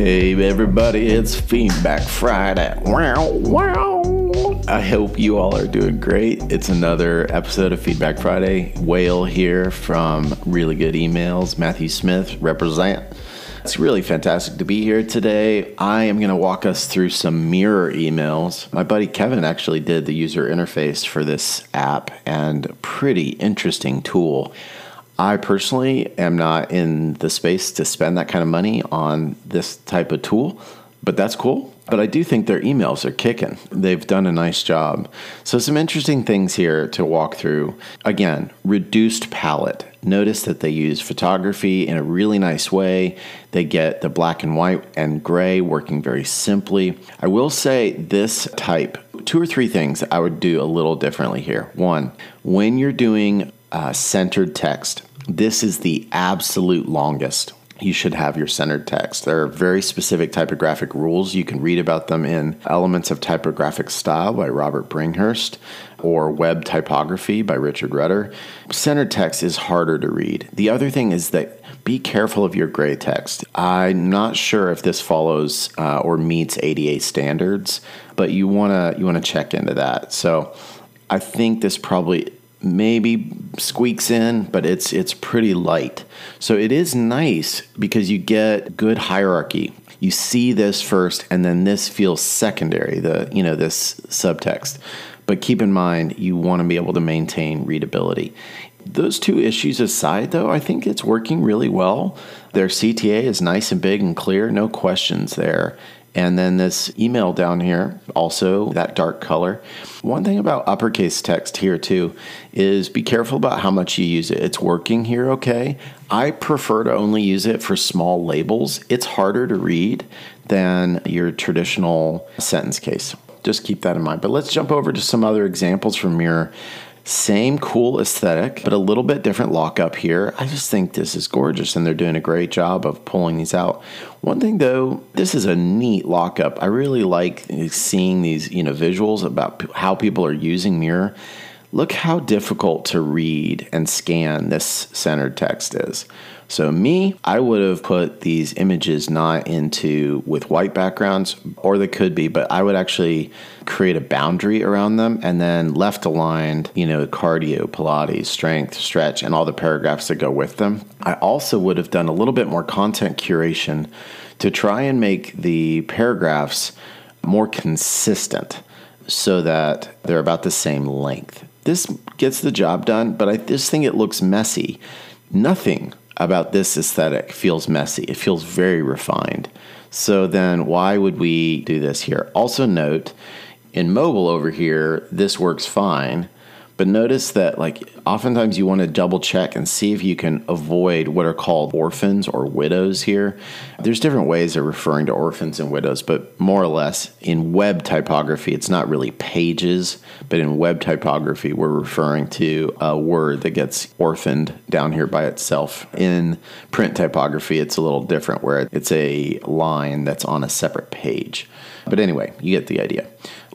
[0.00, 2.74] Hey everybody, it's Feedback Friday.
[2.86, 4.62] Wow, wow.
[4.66, 6.40] I hope you all are doing great.
[6.50, 8.72] It's another episode of Feedback Friday.
[8.78, 11.58] Whale here from Really Good Emails.
[11.58, 13.14] Matthew Smith, represent.
[13.62, 15.74] It's really fantastic to be here today.
[15.76, 18.72] I am going to walk us through some mirror emails.
[18.72, 24.54] My buddy Kevin actually did the user interface for this app and pretty interesting tool.
[25.20, 29.76] I personally am not in the space to spend that kind of money on this
[29.76, 30.58] type of tool,
[31.02, 31.74] but that's cool.
[31.90, 33.58] But I do think their emails are kicking.
[33.70, 35.12] They've done a nice job.
[35.44, 37.76] So, some interesting things here to walk through.
[38.02, 39.84] Again, reduced palette.
[40.02, 43.18] Notice that they use photography in a really nice way.
[43.50, 46.98] They get the black and white and gray working very simply.
[47.20, 48.96] I will say this type,
[49.26, 51.70] two or three things I would do a little differently here.
[51.74, 52.12] One,
[52.42, 58.46] when you're doing uh, centered text, this is the absolute longest you should have your
[58.46, 59.24] centered text.
[59.24, 61.34] There are very specific typographic rules.
[61.34, 65.56] You can read about them in Elements of Typographic Style by Robert Bringhurst
[66.02, 68.32] or Web Typography by Richard Rutter.
[68.70, 70.48] Centered text is harder to read.
[70.52, 73.44] The other thing is that be careful of your gray text.
[73.54, 77.80] I'm not sure if this follows uh, or meets ADA standards,
[78.16, 80.12] but you want to you want to check into that.
[80.12, 80.54] So
[81.08, 86.04] I think this probably maybe squeaks in, but it's it's pretty light.
[86.38, 89.74] So it is nice because you get good hierarchy.
[89.98, 94.78] You see this first and then this feels secondary, the you know, this subtext.
[95.26, 98.34] But keep in mind you want to be able to maintain readability.
[98.84, 102.16] Those two issues aside though, I think it's working really well.
[102.52, 105.78] Their CTA is nice and big and clear, no questions there.
[106.14, 109.62] And then this email down here, also that dark color.
[110.02, 112.16] One thing about uppercase text here too
[112.52, 114.38] is be careful about how much you use it.
[114.38, 115.78] It's working here okay.
[116.10, 118.80] I prefer to only use it for small labels.
[118.88, 120.04] It's harder to read
[120.46, 123.14] than your traditional sentence case.
[123.44, 124.20] Just keep that in mind.
[124.20, 126.52] But let's jump over to some other examples from Mirror.
[127.10, 130.32] Same cool aesthetic, but a little bit different lockup here.
[130.38, 133.52] I just think this is gorgeous and they're doing a great job of pulling these
[133.52, 133.82] out.
[134.20, 136.62] One thing though, this is a neat lockup.
[136.62, 141.16] I really like seeing these, you know, visuals about how people are using Mirror.
[141.72, 146.06] Look how difficult to read and scan this centered text is.
[146.50, 151.86] So me, I would have put these images not into with white backgrounds, or they
[151.86, 153.30] could be, but I would actually
[153.66, 159.22] create a boundary around them and then left aligned, you know, cardio, Pilates, strength, stretch,
[159.22, 160.84] and all the paragraphs that go with them.
[161.02, 163.88] I also would have done a little bit more content curation
[164.40, 166.72] to try and make the paragraphs
[167.22, 168.60] more consistent
[169.06, 171.44] so that they're about the same length.
[171.62, 171.86] This
[172.16, 174.80] gets the job done, but I just think it looks messy.
[175.30, 178.04] Nothing about this aesthetic feels messy.
[178.04, 179.48] It feels very refined.
[179.90, 182.30] So then why would we do this here?
[182.34, 183.12] Also note
[183.72, 186.28] in mobile over here, this works fine.
[186.80, 190.42] But notice that, like, oftentimes you want to double check and see if you can
[190.48, 193.38] avoid what are called orphans or widows here.
[193.78, 197.82] There's different ways of referring to orphans and widows, but more or less in web
[197.82, 199.98] typography, it's not really pages,
[200.30, 205.26] but in web typography, we're referring to a word that gets orphaned down here by
[205.26, 205.86] itself.
[205.94, 206.38] In
[206.70, 211.46] print typography, it's a little different where it's a line that's on a separate page.
[211.84, 213.06] But anyway, you get the idea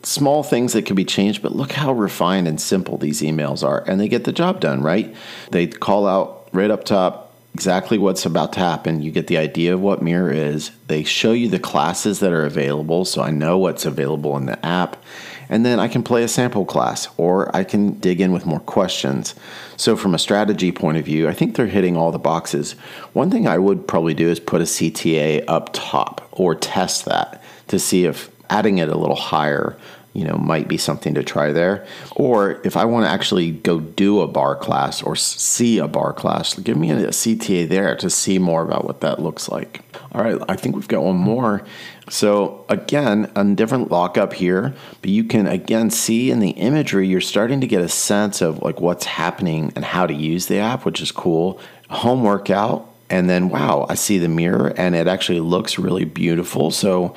[0.05, 3.83] small things that can be changed, but look how refined and simple these emails are.
[3.87, 5.13] And they get the job done, right?
[5.51, 9.01] They call out right up top exactly what's about to happen.
[9.01, 10.71] You get the idea of what Mirror is.
[10.87, 14.63] They show you the classes that are available, so I know what's available in the
[14.65, 15.01] app.
[15.47, 18.59] And then I can play a sample class or I can dig in with more
[18.59, 19.35] questions.
[19.77, 22.73] So, from a strategy point of view, I think they're hitting all the boxes.
[23.13, 27.41] One thing I would probably do is put a CTA up top or test that
[27.67, 29.75] to see if adding it a little higher
[30.15, 31.85] you know might be something to try there.
[32.15, 36.13] Or if i want to actually go do a barre class or see a barre
[36.13, 39.81] class give me a cta there to see more about what that looks like.
[40.13, 41.63] All right i think we've got one more.
[42.09, 47.21] So again a different lockup here but you can again see in the imagery you're
[47.21, 50.85] starting to get a sense of like what's happening and how to use the app
[50.85, 51.59] which is cool.
[51.89, 56.71] Home workout and then wow i see the mirror and it actually looks really beautiful.
[56.71, 57.15] So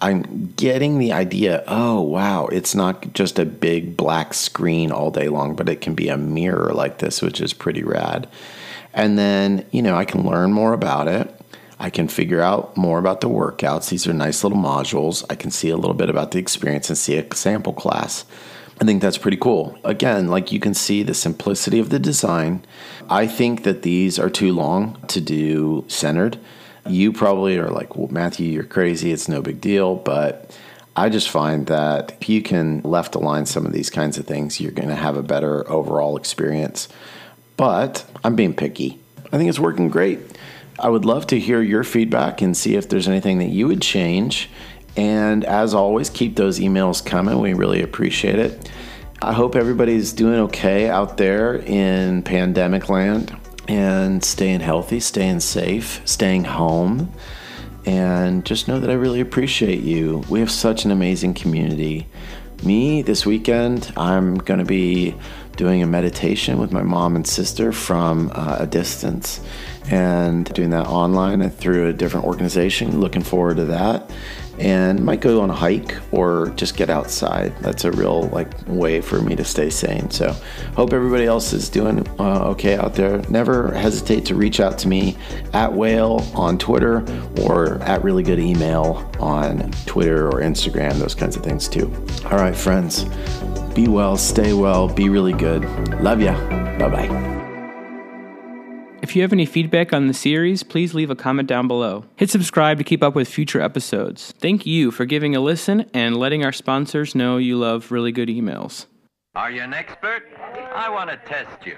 [0.00, 5.28] I'm getting the idea oh, wow, it's not just a big black screen all day
[5.28, 8.28] long, but it can be a mirror like this, which is pretty rad.
[8.92, 11.32] And then, you know, I can learn more about it.
[11.78, 13.90] I can figure out more about the workouts.
[13.90, 15.24] These are nice little modules.
[15.28, 18.24] I can see a little bit about the experience and see a sample class.
[18.80, 19.78] I think that's pretty cool.
[19.84, 22.64] Again, like you can see the simplicity of the design.
[23.08, 26.38] I think that these are too long to do centered.
[26.88, 29.12] You probably are like, well, Matthew, you're crazy.
[29.12, 29.96] It's no big deal.
[29.96, 30.56] But
[30.94, 34.60] I just find that if you can left align some of these kinds of things,
[34.60, 36.88] you're going to have a better overall experience.
[37.56, 38.98] But I'm being picky.
[39.32, 40.20] I think it's working great.
[40.78, 43.82] I would love to hear your feedback and see if there's anything that you would
[43.82, 44.50] change.
[44.96, 47.38] And as always, keep those emails coming.
[47.40, 48.70] We really appreciate it.
[49.22, 53.34] I hope everybody's doing okay out there in pandemic land
[53.68, 57.12] and staying healthy, staying safe, staying home.
[57.84, 60.24] And just know that I really appreciate you.
[60.28, 62.08] We have such an amazing community.
[62.64, 65.14] Me, this weekend, I'm going to be
[65.56, 69.40] doing a meditation with my mom and sister from uh, a distance
[69.90, 73.00] and doing that online through a different organization.
[73.00, 74.10] Looking forward to that
[74.58, 77.56] and might go on a hike or just get outside.
[77.60, 80.10] That's a real like way for me to stay sane.
[80.10, 80.34] So
[80.74, 83.18] hope everybody else is doing uh, okay out there.
[83.28, 85.16] Never hesitate to reach out to me
[85.52, 87.04] at Whale on Twitter
[87.42, 90.94] or at Really Good Email on Twitter or Instagram.
[90.94, 91.92] Those kinds of things too.
[92.24, 93.04] All right, friends.
[93.74, 95.62] Be well, stay well, be really good.
[96.00, 96.34] Love ya.
[96.78, 97.35] Bye bye.
[99.06, 102.06] If you have any feedback on the series, please leave a comment down below.
[102.16, 104.34] Hit subscribe to keep up with future episodes.
[104.40, 108.28] Thank you for giving a listen and letting our sponsors know you love really good
[108.28, 108.86] emails.
[109.36, 110.24] Are you an expert?
[110.74, 111.74] I want to test you.